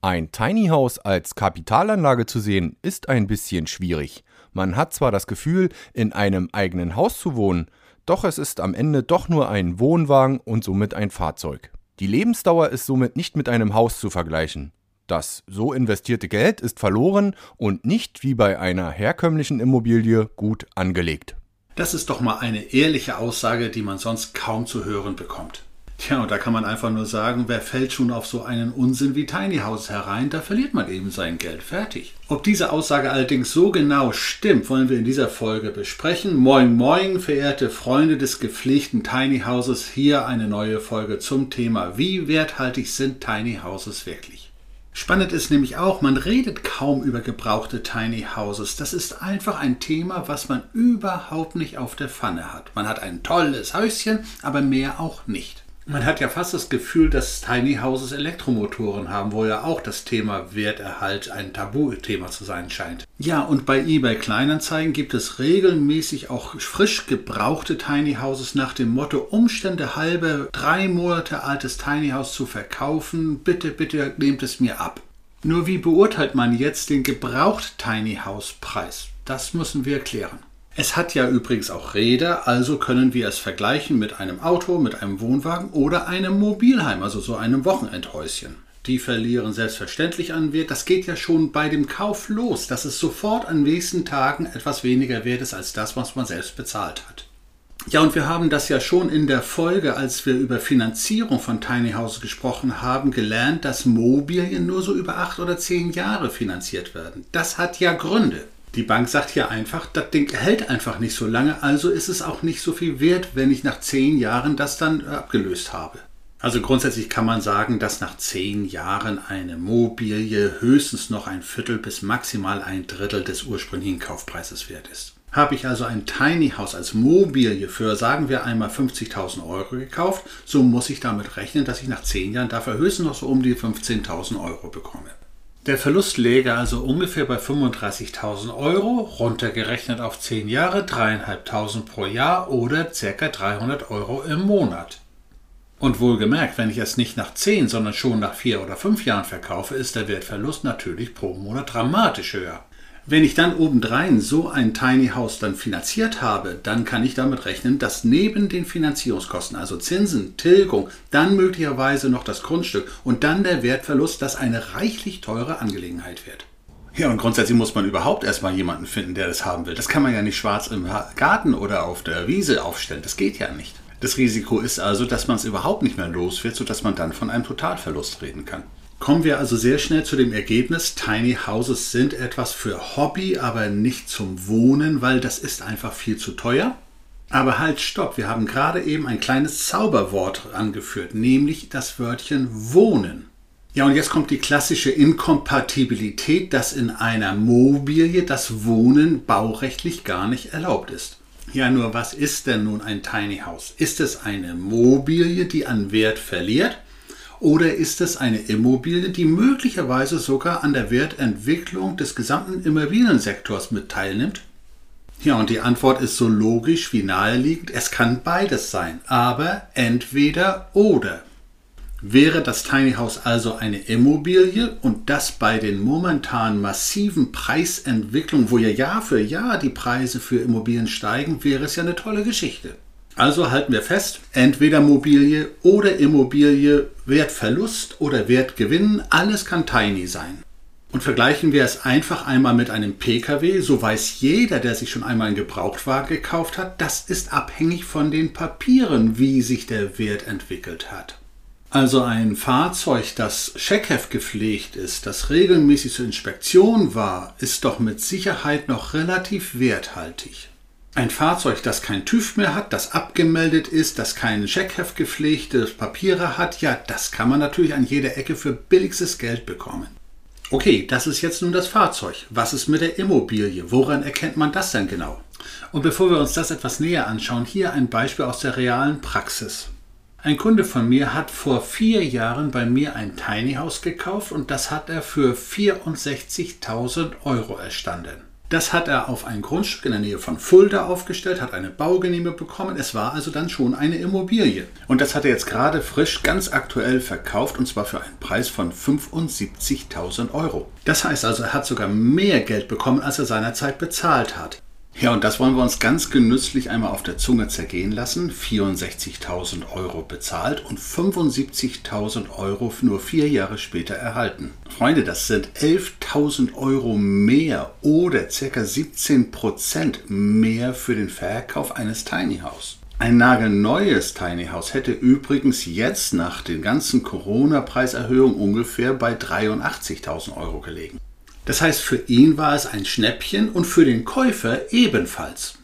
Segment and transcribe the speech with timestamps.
[0.00, 4.22] Ein Tiny House als Kapitalanlage zu sehen, ist ein bisschen schwierig.
[4.52, 7.68] Man hat zwar das Gefühl, in einem eigenen Haus zu wohnen,
[8.06, 11.72] doch es ist am Ende doch nur ein Wohnwagen und somit ein Fahrzeug.
[11.98, 14.70] Die Lebensdauer ist somit nicht mit einem Haus zu vergleichen.
[15.08, 21.34] Das so investierte Geld ist verloren und nicht wie bei einer herkömmlichen Immobilie gut angelegt.
[21.74, 25.64] Das ist doch mal eine ehrliche Aussage, die man sonst kaum zu hören bekommt.
[25.98, 29.16] Tja, und da kann man einfach nur sagen, wer fällt schon auf so einen Unsinn
[29.16, 31.60] wie Tiny House herein, da verliert man eben sein Geld.
[31.60, 32.14] Fertig.
[32.28, 36.36] Ob diese Aussage allerdings so genau stimmt, wollen wir in dieser Folge besprechen.
[36.36, 39.88] Moin, moin, verehrte Freunde des gepflegten Tiny Houses.
[39.88, 44.52] Hier eine neue Folge zum Thema, wie werthaltig sind Tiny Houses wirklich?
[44.92, 48.76] Spannend ist nämlich auch, man redet kaum über gebrauchte Tiny Houses.
[48.76, 52.70] Das ist einfach ein Thema, was man überhaupt nicht auf der Pfanne hat.
[52.76, 55.64] Man hat ein tolles Häuschen, aber mehr auch nicht.
[55.90, 60.04] Man hat ja fast das Gefühl, dass Tiny Houses Elektromotoren haben, wo ja auch das
[60.04, 63.06] Thema Werterhalt ein Tabuthema zu sein scheint.
[63.18, 68.90] Ja, und bei eBay Kleinanzeigen gibt es regelmäßig auch frisch gebrauchte Tiny Houses nach dem
[68.90, 73.38] Motto Umstände halbe, drei Monate altes Tiny House zu verkaufen.
[73.38, 75.00] Bitte, bitte nehmt es mir ab.
[75.42, 79.06] Nur wie beurteilt man jetzt den gebraucht Tiny House Preis?
[79.24, 80.40] Das müssen wir klären.
[80.80, 85.02] Es hat ja übrigens auch Räder, also können wir es vergleichen mit einem Auto, mit
[85.02, 88.54] einem Wohnwagen oder einem Mobilheim, also so einem Wochenendhäuschen.
[88.86, 90.70] Die verlieren selbstverständlich an Wert.
[90.70, 94.84] Das geht ja schon bei dem Kauf los, dass es sofort an nächsten Tagen etwas
[94.84, 97.26] weniger wert ist als das, was man selbst bezahlt hat.
[97.90, 101.60] Ja, und wir haben das ja schon in der Folge, als wir über Finanzierung von
[101.60, 106.94] Tiny Houses gesprochen haben, gelernt, dass Mobilien nur so über acht oder zehn Jahre finanziert
[106.94, 107.24] werden.
[107.32, 108.44] Das hat ja Gründe.
[108.74, 112.22] Die Bank sagt hier einfach, das Ding hält einfach nicht so lange, also ist es
[112.22, 115.98] auch nicht so viel wert, wenn ich nach zehn Jahren das dann äh, abgelöst habe.
[116.40, 121.78] Also grundsätzlich kann man sagen, dass nach zehn Jahren eine Mobilie höchstens noch ein Viertel
[121.78, 125.14] bis maximal ein Drittel des ursprünglichen Kaufpreises wert ist.
[125.32, 130.24] Habe ich also ein Tiny House als Mobilie für, sagen wir einmal 50.000 Euro gekauft,
[130.44, 133.42] so muss ich damit rechnen, dass ich nach zehn Jahren dafür höchstens noch so um
[133.42, 135.10] die 15.000 Euro bekomme.
[135.68, 142.50] Der Verlust läge also ungefähr bei 35.000 Euro, runtergerechnet auf 10 Jahre 3.500 pro Jahr
[142.50, 143.28] oder ca.
[143.28, 145.02] 300 Euro im Monat.
[145.78, 149.26] Und wohlgemerkt, wenn ich es nicht nach 10, sondern schon nach 4 oder 5 Jahren
[149.26, 152.64] verkaufe, ist der Wertverlust natürlich pro Monat dramatisch höher.
[153.10, 157.46] Wenn ich dann obendrein so ein Tiny House dann finanziert habe, dann kann ich damit
[157.46, 163.44] rechnen, dass neben den Finanzierungskosten, also Zinsen, Tilgung, dann möglicherweise noch das Grundstück und dann
[163.44, 166.44] der Wertverlust, das eine reichlich teure Angelegenheit wird.
[166.96, 169.74] Ja, und grundsätzlich muss man überhaupt erstmal jemanden finden, der das haben will.
[169.74, 170.86] Das kann man ja nicht schwarz im
[171.16, 173.00] Garten oder auf der Wiese aufstellen.
[173.00, 173.74] Das geht ja nicht.
[174.00, 177.14] Das Risiko ist also, dass man es überhaupt nicht mehr los wird, sodass man dann
[177.14, 178.64] von einem Totalverlust reden kann.
[178.98, 183.68] Kommen wir also sehr schnell zu dem Ergebnis, Tiny Houses sind etwas für Hobby, aber
[183.68, 186.76] nicht zum Wohnen, weil das ist einfach viel zu teuer.
[187.30, 193.26] Aber halt, stopp, wir haben gerade eben ein kleines Zauberwort angeführt, nämlich das Wörtchen Wohnen.
[193.74, 200.26] Ja, und jetzt kommt die klassische Inkompatibilität, dass in einer Mobilie das Wohnen baurechtlich gar
[200.26, 201.18] nicht erlaubt ist.
[201.52, 203.74] Ja, nur was ist denn nun ein Tiny House?
[203.76, 206.78] Ist es eine Mobilie, die an Wert verliert?
[207.40, 213.88] Oder ist es eine Immobilie, die möglicherweise sogar an der Wertentwicklung des gesamten Immobiliensektors mit
[213.88, 214.42] teilnimmt?
[215.22, 217.70] Ja, und die Antwort ist so logisch wie naheliegend.
[217.70, 221.22] Es kann beides sein, aber entweder oder.
[222.00, 228.58] Wäre das Tiny House also eine Immobilie und das bei den momentan massiven Preisentwicklungen, wo
[228.58, 232.76] ja Jahr für Jahr die Preise für Immobilien steigen, wäre es ja eine tolle Geschichte.
[233.18, 240.44] Also halten wir fest, entweder Mobilie oder Immobilie, Wertverlust oder Wertgewinn, alles kann Tiny sein.
[240.92, 245.02] Und vergleichen wir es einfach einmal mit einem Pkw, so weiß jeder, der sich schon
[245.02, 250.28] einmal einen Gebrauchtwagen gekauft hat, das ist abhängig von den Papieren, wie sich der Wert
[250.28, 251.18] entwickelt hat.
[251.70, 258.00] Also ein Fahrzeug, das Scheckheft gepflegt ist, das regelmäßig zur Inspektion war, ist doch mit
[258.00, 260.50] Sicherheit noch relativ werthaltig.
[260.98, 266.36] Ein Fahrzeug, das kein TÜV mehr hat, das abgemeldet ist, das kein Scheckheft gepflegte Papiere
[266.38, 269.86] hat, ja, das kann man natürlich an jeder Ecke für billigstes Geld bekommen.
[270.50, 272.26] Okay, das ist jetzt nun das Fahrzeug.
[272.30, 273.70] Was ist mit der Immobilie?
[273.70, 275.22] Woran erkennt man das denn genau?
[275.70, 279.68] Und bevor wir uns das etwas näher anschauen, hier ein Beispiel aus der realen Praxis.
[280.20, 284.50] Ein Kunde von mir hat vor vier Jahren bei mir ein Tiny House gekauft und
[284.50, 288.27] das hat er für 64.000 Euro erstanden.
[288.50, 292.38] Das hat er auf ein Grundstück in der Nähe von Fulda aufgestellt, hat eine Baugenehmigung
[292.38, 292.76] bekommen.
[292.78, 294.66] Es war also dann schon eine Immobilie.
[294.86, 298.48] Und das hat er jetzt gerade frisch, ganz aktuell verkauft und zwar für einen Preis
[298.48, 300.66] von 75.000 Euro.
[300.86, 304.62] Das heißt also, er hat sogar mehr Geld bekommen, als er seinerzeit bezahlt hat.
[305.00, 308.32] Ja, und das wollen wir uns ganz genüsslich einmal auf der Zunge zergehen lassen.
[308.32, 314.50] 64.000 Euro bezahlt und 75.000 Euro nur vier Jahre später erhalten.
[314.76, 318.64] Freunde, das sind 11.000 Euro mehr oder ca.
[318.64, 322.78] 17 Prozent mehr für den Verkauf eines Tiny House.
[322.98, 330.58] Ein nagelneues Tiny House hätte übrigens jetzt nach den ganzen Corona-Preiserhöhungen ungefähr bei 83.000 Euro
[330.58, 330.98] gelegen.
[331.48, 335.54] Das heißt, für ihn war es ein Schnäppchen und für den Käufer ebenfalls.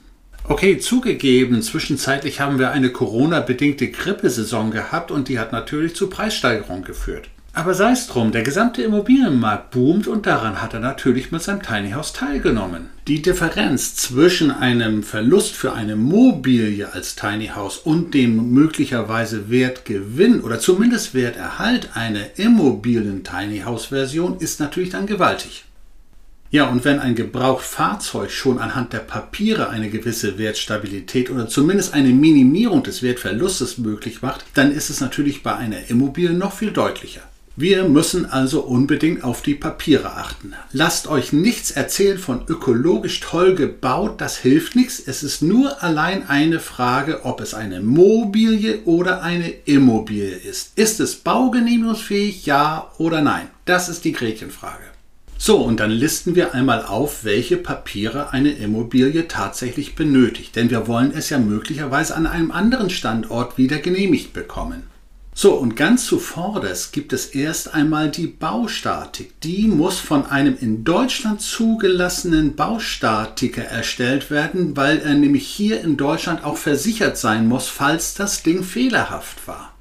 [0.48, 6.84] Okay, zugegeben, zwischenzeitlich haben wir eine Corona-bedingte Grippesaison gehabt und die hat natürlich zu Preissteigerungen
[6.84, 7.28] geführt.
[7.52, 11.60] Aber sei es drum, der gesamte Immobilienmarkt boomt und daran hat er natürlich mit seinem
[11.60, 12.88] Tiny House teilgenommen.
[13.06, 20.40] Die Differenz zwischen einem Verlust für eine Mobilie als Tiny House und dem möglicherweise Wertgewinn
[20.40, 25.64] oder zumindest Werterhalt einer immobilen Tiny House Version ist natürlich dann gewaltig.
[26.54, 32.10] Ja, und wenn ein Gebrauchtfahrzeug schon anhand der Papiere eine gewisse Wertstabilität oder zumindest eine
[32.10, 37.22] Minimierung des Wertverlustes möglich macht, dann ist es natürlich bei einer Immobilie noch viel deutlicher.
[37.56, 40.52] Wir müssen also unbedingt auf die Papiere achten.
[40.70, 45.02] Lasst euch nichts erzählen von ökologisch toll gebaut, das hilft nichts.
[45.04, 50.78] Es ist nur allein eine Frage, ob es eine Mobilie oder eine Immobilie ist.
[50.78, 53.48] Ist es baugenehmigungsfähig, ja oder nein?
[53.64, 54.93] Das ist die Gretchenfrage.
[55.46, 60.88] So, und dann listen wir einmal auf, welche Papiere eine Immobilie tatsächlich benötigt, denn wir
[60.88, 64.84] wollen es ja möglicherweise an einem anderen Standort wieder genehmigt bekommen.
[65.34, 69.38] So, und ganz zuvorderst gibt es erst einmal die Baustatik.
[69.42, 75.98] Die muss von einem in Deutschland zugelassenen Baustatiker erstellt werden, weil er nämlich hier in
[75.98, 79.73] Deutschland auch versichert sein muss, falls das Ding fehlerhaft war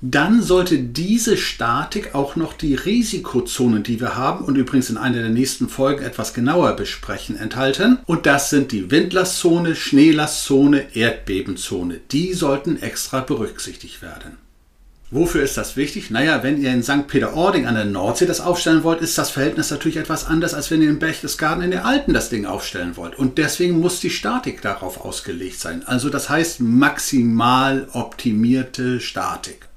[0.00, 5.22] dann sollte diese Statik auch noch die Risikozonen, die wir haben und übrigens in einer
[5.22, 7.98] der nächsten Folgen etwas genauer besprechen, enthalten.
[8.06, 12.00] Und das sind die Windlastzone, Schneelastzone, Erdbebenzone.
[12.12, 14.38] Die sollten extra berücksichtigt werden.
[15.10, 16.10] Wofür ist das wichtig?
[16.10, 17.06] Naja, wenn ihr in St.
[17.06, 20.82] Peter-Ording an der Nordsee das aufstellen wollt, ist das Verhältnis natürlich etwas anders, als wenn
[20.82, 23.18] ihr in Berchtesgaden in der Alpen das Ding aufstellen wollt.
[23.18, 25.82] Und deswegen muss die Statik darauf ausgelegt sein.
[25.86, 29.67] Also das heißt maximal optimierte Statik.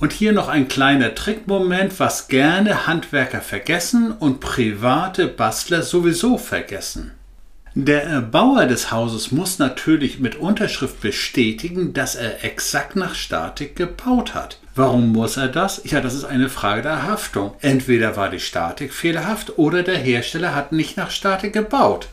[0.00, 7.12] Und hier noch ein kleiner Trickmoment, was gerne Handwerker vergessen und private Bastler sowieso vergessen.
[7.74, 14.34] Der Erbauer des Hauses muss natürlich mit Unterschrift bestätigen, dass er exakt nach Statik gebaut
[14.34, 14.58] hat.
[14.74, 15.82] Warum muss er das?
[15.84, 17.52] Ja, das ist eine Frage der Haftung.
[17.60, 22.08] Entweder war die Statik fehlerhaft oder der Hersteller hat nicht nach Statik gebaut.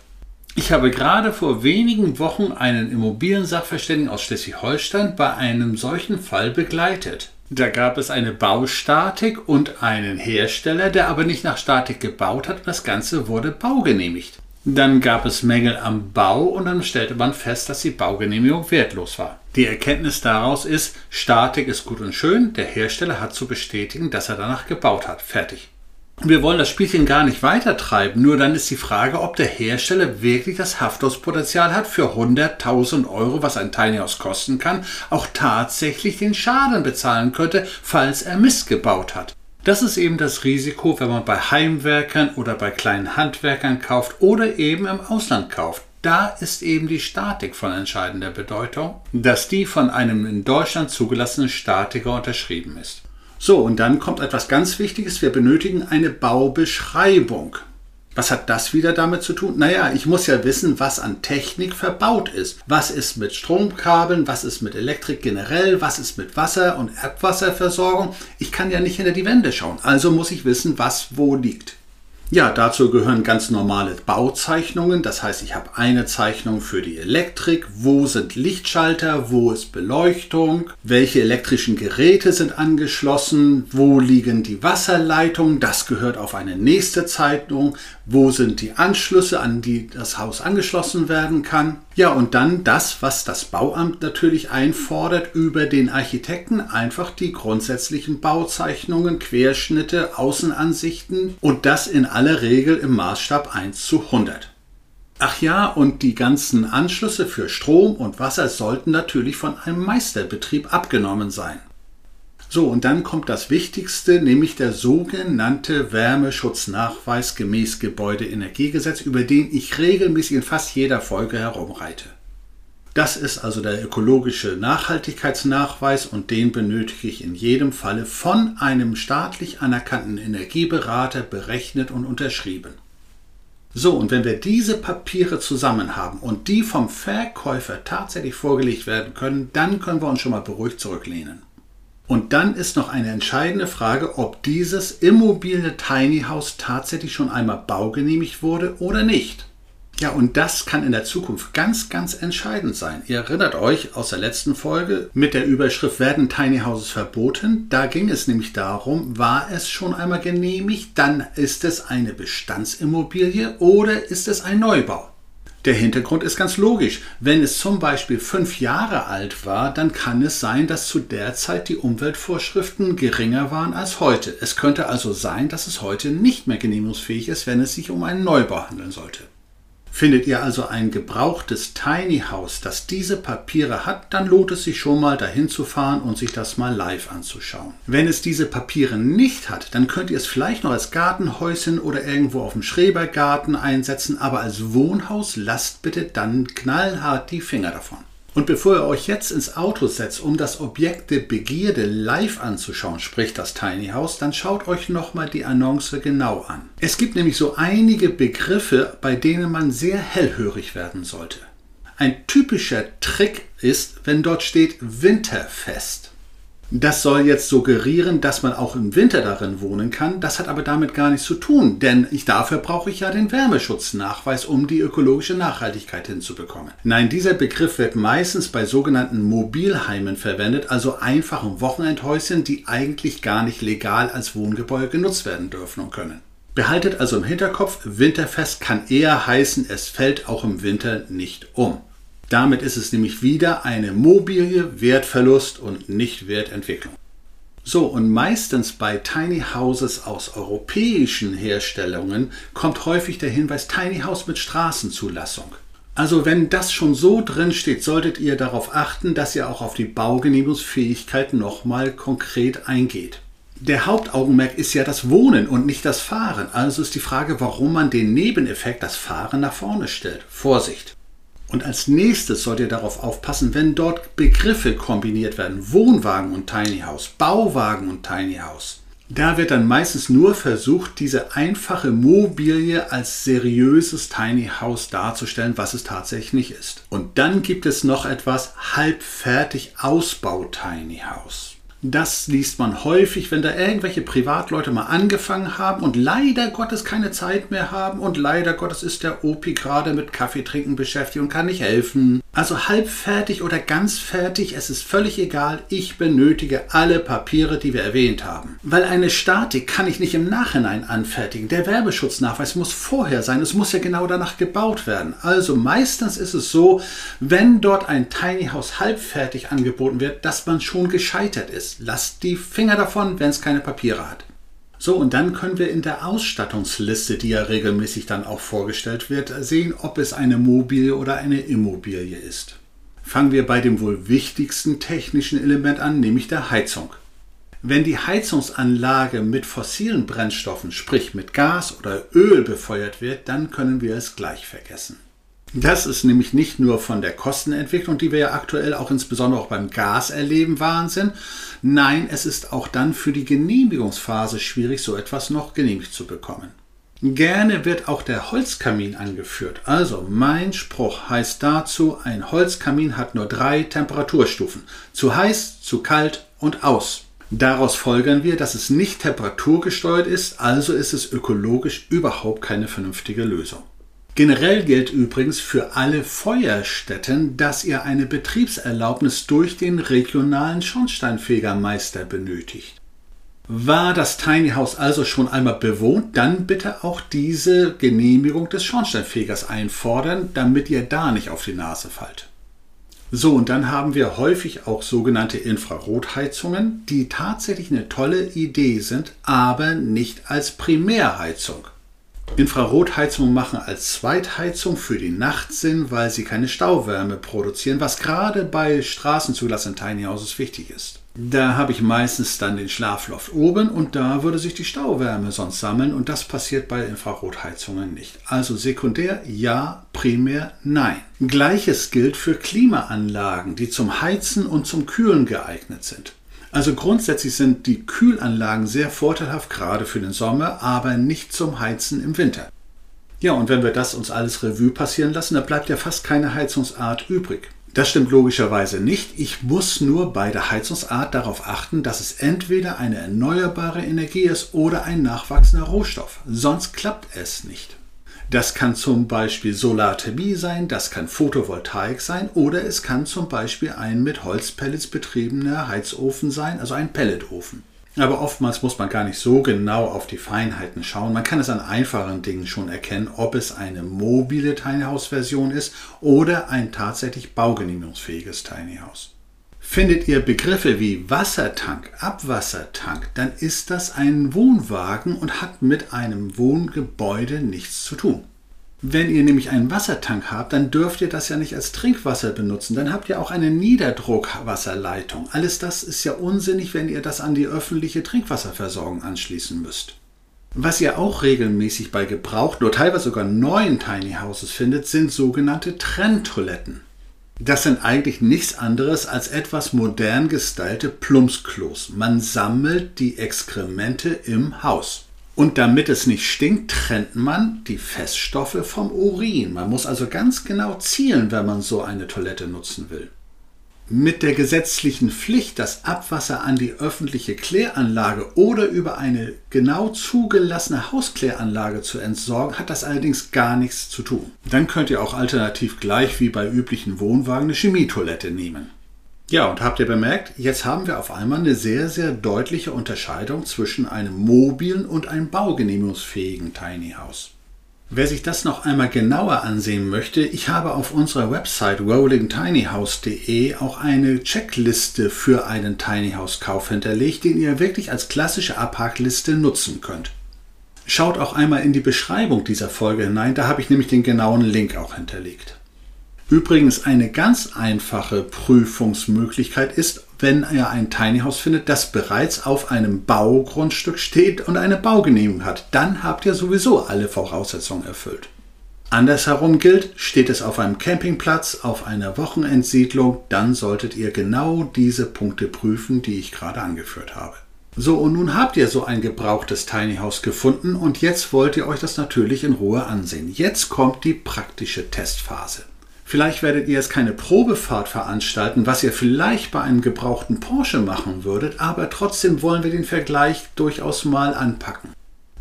[0.56, 7.32] Ich habe gerade vor wenigen Wochen einen Immobiliensachverständigen aus Schleswig-Holstein bei einem solchen Fall begleitet.
[7.50, 12.58] Da gab es eine Baustatik und einen Hersteller, der aber nicht nach Statik gebaut hat
[12.58, 14.40] und das Ganze wurde baugenehmigt.
[14.66, 19.18] Dann gab es Mängel am Bau und dann stellte man fest, dass die Baugenehmigung wertlos
[19.18, 19.40] war.
[19.56, 24.28] Die Erkenntnis daraus ist, Statik ist gut und schön, der Hersteller hat zu bestätigen, dass
[24.28, 25.22] er danach gebaut hat.
[25.22, 25.70] Fertig.
[26.24, 29.46] Wir wollen das Spielchen gar nicht weiter treiben, nur dann ist die Frage, ob der
[29.46, 35.28] Hersteller wirklich das Haftungspotenzial hat, für 100.000 Euro, was ein Tiny House kosten kann, auch
[35.32, 39.36] tatsächlich den Schaden bezahlen könnte, falls er Mist gebaut hat.
[39.64, 44.58] Das ist eben das Risiko, wenn man bei Heimwerkern oder bei kleinen Handwerkern kauft oder
[44.58, 45.84] eben im Ausland kauft.
[46.02, 51.50] Da ist eben die Statik von entscheidender Bedeutung, dass die von einem in Deutschland zugelassenen
[51.50, 53.04] Statiker unterschrieben ist.
[53.40, 55.22] So, und dann kommt etwas ganz Wichtiges.
[55.22, 57.58] Wir benötigen eine Baubeschreibung.
[58.18, 59.60] Was hat das wieder damit zu tun?
[59.60, 62.58] Naja, ich muss ja wissen, was an Technik verbaut ist.
[62.66, 68.16] Was ist mit Stromkabeln, was ist mit Elektrik generell, was ist mit Wasser und Abwasserversorgung.
[68.40, 69.78] Ich kann ja nicht hinter die Wände schauen.
[69.84, 71.76] Also muss ich wissen, was wo liegt.
[72.30, 75.02] Ja, dazu gehören ganz normale Bauzeichnungen.
[75.02, 77.66] Das heißt, ich habe eine Zeichnung für die Elektrik.
[77.74, 79.32] Wo sind Lichtschalter?
[79.32, 80.70] Wo ist Beleuchtung?
[80.84, 83.64] Welche elektrischen Geräte sind angeschlossen?
[83.72, 85.62] Wo liegen die Wasserleitungen?
[85.62, 87.78] Das gehört auf eine nächste Zeichnung.
[88.06, 91.78] Wo sind die Anschlüsse, an die das Haus angeschlossen werden kann?
[91.98, 98.22] Ja, und dann das, was das Bauamt natürlich einfordert, über den Architekten einfach die grundsätzlichen
[98.22, 104.54] Bauzeichnungen, Querschnitte, Außenansichten und das in aller Regel im Maßstab 1 zu 100.
[105.18, 110.72] Ach ja, und die ganzen Anschlüsse für Strom und Wasser sollten natürlich von einem Meisterbetrieb
[110.72, 111.60] abgenommen sein.
[112.50, 119.78] So, und dann kommt das Wichtigste, nämlich der sogenannte Wärmeschutznachweis gemäß Gebäudeenergiegesetz, über den ich
[119.78, 122.06] regelmäßig in fast jeder Folge herumreite.
[122.94, 128.96] Das ist also der ökologische Nachhaltigkeitsnachweis und den benötige ich in jedem Falle von einem
[128.96, 132.72] staatlich anerkannten Energieberater berechnet und unterschrieben.
[133.74, 139.14] So, und wenn wir diese Papiere zusammen haben und die vom Verkäufer tatsächlich vorgelegt werden
[139.14, 141.44] können, dann können wir uns schon mal beruhigt zurücklehnen.
[142.08, 147.64] Und dann ist noch eine entscheidende Frage, ob dieses Immobilie Tiny House tatsächlich schon einmal
[147.68, 149.46] baugenehmigt wurde oder nicht.
[150.00, 153.02] Ja, und das kann in der Zukunft ganz, ganz entscheidend sein.
[153.08, 157.66] Ihr erinnert euch aus der letzten Folge mit der Überschrift Werden Tiny Houses verboten?
[157.70, 163.56] Da ging es nämlich darum, war es schon einmal genehmigt, dann ist es eine Bestandsimmobilie
[163.58, 165.10] oder ist es ein Neubau?
[165.68, 167.02] Der Hintergrund ist ganz logisch.
[167.20, 171.36] Wenn es zum Beispiel fünf Jahre alt war, dann kann es sein, dass zu der
[171.36, 174.34] Zeit die Umweltvorschriften geringer waren als heute.
[174.40, 178.04] Es könnte also sein, dass es heute nicht mehr genehmigungsfähig ist, wenn es sich um
[178.04, 179.24] einen Neubau handeln sollte.
[179.98, 184.80] Findet ihr also ein gebrauchtes Tiny House, das diese Papiere hat, dann lohnt es sich
[184.80, 187.74] schon mal dahin zu fahren und sich das mal live anzuschauen.
[187.88, 192.04] Wenn es diese Papiere nicht hat, dann könnt ihr es vielleicht noch als Gartenhäuschen oder
[192.04, 197.98] irgendwo auf dem Schrebergarten einsetzen, aber als Wohnhaus lasst bitte dann knallhart die Finger davon.
[198.38, 203.00] Und bevor ihr euch jetzt ins Auto setzt, um das Objekt der Begierde live anzuschauen,
[203.00, 206.70] sprich das Tiny House, dann schaut euch nochmal die Annonce genau an.
[206.80, 211.40] Es gibt nämlich so einige Begriffe, bei denen man sehr hellhörig werden sollte.
[211.98, 216.07] Ein typischer Trick ist, wenn dort steht Winterfest.
[216.70, 220.20] Das soll jetzt suggerieren, dass man auch im Winter darin wohnen kann.
[220.20, 223.32] Das hat aber damit gar nichts zu tun, denn ich, dafür brauche ich ja den
[223.32, 226.74] Wärmeschutznachweis, um die ökologische Nachhaltigkeit hinzubekommen.
[226.84, 233.44] Nein, dieser Begriff wird meistens bei sogenannten Mobilheimen verwendet, also einfachen Wochenendhäuschen, die eigentlich gar
[233.44, 236.20] nicht legal als Wohngebäude genutzt werden dürfen und können.
[236.54, 241.82] Behaltet also im Hinterkopf, Winterfest kann eher heißen, es fällt auch im Winter nicht um.
[242.30, 246.94] Damit ist es nämlich wieder eine mobile Wertverlust und nicht Wertentwicklung.
[247.64, 254.28] So, und meistens bei Tiny Houses aus europäischen Herstellungen kommt häufig der Hinweis Tiny House
[254.28, 255.54] mit Straßenzulassung.
[255.96, 259.74] Also wenn das schon so drin steht, solltet ihr darauf achten, dass ihr auch auf
[259.74, 263.20] die Baugenehmigungsfähigkeit nochmal konkret eingeht.
[263.60, 266.50] Der Hauptaugenmerk ist ja das Wohnen und nicht das Fahren.
[266.54, 270.24] Also ist die Frage, warum man den Nebeneffekt, das Fahren, nach vorne stellt.
[270.30, 270.97] Vorsicht!
[271.50, 276.80] Und als nächstes sollt ihr darauf aufpassen, wenn dort Begriffe kombiniert werden, Wohnwagen und Tiny
[276.80, 278.82] House, Bauwagen und Tiny House.
[279.10, 285.74] Da wird dann meistens nur versucht, diese einfache Mobilie als seriöses Tiny House darzustellen, was
[285.74, 286.84] es tatsächlich ist.
[286.90, 291.57] Und dann gibt es noch etwas halbfertig Ausbau Tiny House.
[291.84, 297.12] Das liest man häufig, wenn da irgendwelche Privatleute mal angefangen haben und leider Gottes keine
[297.12, 301.46] Zeit mehr haben und leider Gottes ist der Opi gerade mit Kaffeetrinken beschäftigt und kann
[301.46, 302.24] nicht helfen.
[302.34, 307.74] Also halb fertig oder ganz fertig, es ist völlig egal, ich benötige alle Papiere, die
[307.74, 308.60] wir erwähnt haben.
[308.64, 311.48] Weil eine Statik kann ich nicht im Nachhinein anfertigen.
[311.48, 315.14] Der Werbeschutznachweis muss vorher sein, es muss ja genau danach gebaut werden.
[315.22, 316.82] Also meistens ist es so,
[317.20, 321.80] wenn dort ein Tiny House halbfertig angeboten wird, dass man schon gescheitert ist ist.
[321.80, 324.26] Lasst die Finger davon, wenn es keine Papiere hat.
[324.80, 329.34] So, und dann können wir in der Ausstattungsliste, die ja regelmäßig dann auch vorgestellt wird,
[329.40, 332.58] sehen, ob es eine Mobilie oder eine Immobilie ist.
[333.02, 336.92] Fangen wir bei dem wohl wichtigsten technischen Element an, nämlich der Heizung.
[337.64, 343.82] Wenn die Heizungsanlage mit fossilen Brennstoffen, sprich mit Gas oder Öl befeuert wird, dann können
[343.82, 344.98] wir es gleich vergessen.
[345.54, 349.48] Das ist nämlich nicht nur von der Kostenentwicklung, die wir ja aktuell auch insbesondere auch
[349.48, 351.12] beim Gas erleben, Wahnsinn.
[351.62, 356.50] Nein, es ist auch dann für die Genehmigungsphase schwierig, so etwas noch genehmigt zu bekommen.
[357.02, 359.62] Gerne wird auch der Holzkamin angeführt.
[359.66, 364.64] Also mein Spruch heißt dazu, ein Holzkamin hat nur drei Temperaturstufen.
[364.94, 367.04] Zu heiß, zu kalt und aus.
[367.30, 373.24] Daraus folgern wir, dass es nicht temperaturgesteuert ist, also ist es ökologisch überhaupt keine vernünftige
[373.24, 373.62] Lösung.
[374.18, 382.82] Generell gilt übrigens für alle Feuerstätten, dass ihr eine Betriebserlaubnis durch den regionalen Schornsteinfegermeister benötigt.
[383.48, 389.50] War das Tiny House also schon einmal bewohnt, dann bitte auch diese Genehmigung des Schornsteinfegers
[389.50, 392.28] einfordern, damit ihr da nicht auf die Nase fallt.
[393.12, 399.14] So, und dann haben wir häufig auch sogenannte Infrarotheizungen, die tatsächlich eine tolle Idee sind,
[399.22, 401.68] aber nicht als Primärheizung.
[402.36, 408.44] Infrarotheizungen machen als Zweitheizung für die Nacht Sinn, weil sie keine Stauwärme produzieren, was gerade
[408.44, 411.00] bei straßenzugelassenen Tiny Houses wichtig ist.
[411.20, 415.60] Da habe ich meistens dann den Schlafloft oben und da würde sich die Stauwärme sonst
[415.60, 418.20] sammeln und das passiert bei Infrarotheizungen nicht.
[418.28, 420.98] Also sekundär ja, primär nein.
[421.20, 426.14] Gleiches gilt für Klimaanlagen, die zum Heizen und zum Kühlen geeignet sind.
[426.52, 432.04] Also grundsätzlich sind die Kühlanlagen sehr vorteilhaft, gerade für den Sommer, aber nicht zum Heizen
[432.04, 432.50] im Winter.
[433.20, 436.34] Ja, und wenn wir das uns alles Revue passieren lassen, dann bleibt ja fast keine
[436.34, 437.50] Heizungsart übrig.
[437.74, 439.20] Das stimmt logischerweise nicht.
[439.20, 444.56] Ich muss nur bei der Heizungsart darauf achten, dass es entweder eine erneuerbare Energie ist
[444.56, 446.22] oder ein nachwachsender Rohstoff.
[446.28, 447.77] Sonst klappt es nicht.
[448.30, 453.72] Das kann zum Beispiel Solarthermie sein, das kann Photovoltaik sein oder es kann zum Beispiel
[453.72, 457.64] ein mit Holzpellets betriebener Heizofen sein, also ein Pelletofen.
[457.96, 461.14] Aber oftmals muss man gar nicht so genau auf die Feinheiten schauen.
[461.14, 465.52] Man kann es an einfachen Dingen schon erkennen, ob es eine mobile Tiny House Version
[465.52, 469.17] ist oder ein tatsächlich baugenehmigungsfähiges Tiny House.
[469.70, 476.36] Findet ihr Begriffe wie Wassertank, Abwassertank, dann ist das ein Wohnwagen und hat mit einem
[476.36, 478.24] Wohngebäude nichts zu tun.
[478.82, 482.76] Wenn ihr nämlich einen Wassertank habt, dann dürft ihr das ja nicht als Trinkwasser benutzen.
[482.76, 485.30] Dann habt ihr auch eine Niederdruckwasserleitung.
[485.32, 489.96] Alles das ist ja unsinnig, wenn ihr das an die öffentliche Trinkwasserversorgung anschließen müsst.
[490.56, 495.78] Was ihr auch regelmäßig bei gebrauchten oder teilweise sogar neuen Tiny Houses findet, sind sogenannte
[495.78, 496.87] Trenntoiletten.
[497.40, 501.92] Das sind eigentlich nichts anderes als etwas modern gestylte Plumpsklos.
[501.96, 505.06] Man sammelt die Exkremente im Haus.
[505.36, 509.54] Und damit es nicht stinkt, trennt man die Feststoffe vom Urin.
[509.54, 513.12] Man muss also ganz genau zielen, wenn man so eine Toilette nutzen will.
[513.90, 520.92] Mit der gesetzlichen Pflicht, das Abwasser an die öffentliche Kläranlage oder über eine genau zugelassene
[520.92, 524.32] Hauskläranlage zu entsorgen, hat das allerdings gar nichts zu tun.
[524.50, 528.72] Dann könnt ihr auch alternativ gleich wie bei üblichen Wohnwagen eine Chemietoilette nehmen.
[529.30, 533.46] Ja, und habt ihr bemerkt, jetzt haben wir auf einmal eine sehr, sehr deutliche Unterscheidung
[533.46, 537.32] zwischen einem mobilen und einem baugenehmigungsfähigen Tiny House.
[537.90, 543.78] Wer sich das noch einmal genauer ansehen möchte, ich habe auf unserer Website rollingtinyhouse.de auch
[543.78, 549.80] eine Checkliste für einen Tiny House Kauf hinterlegt, den ihr wirklich als klassische Abhakliste nutzen
[549.80, 550.12] könnt.
[550.86, 554.42] Schaut auch einmal in die Beschreibung dieser Folge hinein, da habe ich nämlich den genauen
[554.42, 555.58] Link auch hinterlegt.
[556.30, 562.72] Übrigens eine ganz einfache Prüfungsmöglichkeit ist, wenn ihr ein Tiny House findet, das bereits auf
[562.72, 565.66] einem Baugrundstück steht und eine Baugenehmigung hat.
[565.72, 568.30] Dann habt ihr sowieso alle Voraussetzungen erfüllt.
[568.90, 575.06] Andersherum gilt, steht es auf einem Campingplatz, auf einer Wochenendsiedlung, dann solltet ihr genau diese
[575.06, 577.36] Punkte prüfen, die ich gerade angeführt habe.
[577.76, 581.68] So, und nun habt ihr so ein gebrauchtes Tiny House gefunden und jetzt wollt ihr
[581.68, 583.32] euch das natürlich in Ruhe ansehen.
[583.32, 585.64] Jetzt kommt die praktische Testphase.
[586.10, 591.26] Vielleicht werdet ihr jetzt keine Probefahrt veranstalten, was ihr vielleicht bei einem gebrauchten Porsche machen
[591.26, 594.94] würdet, aber trotzdem wollen wir den Vergleich durchaus mal anpacken.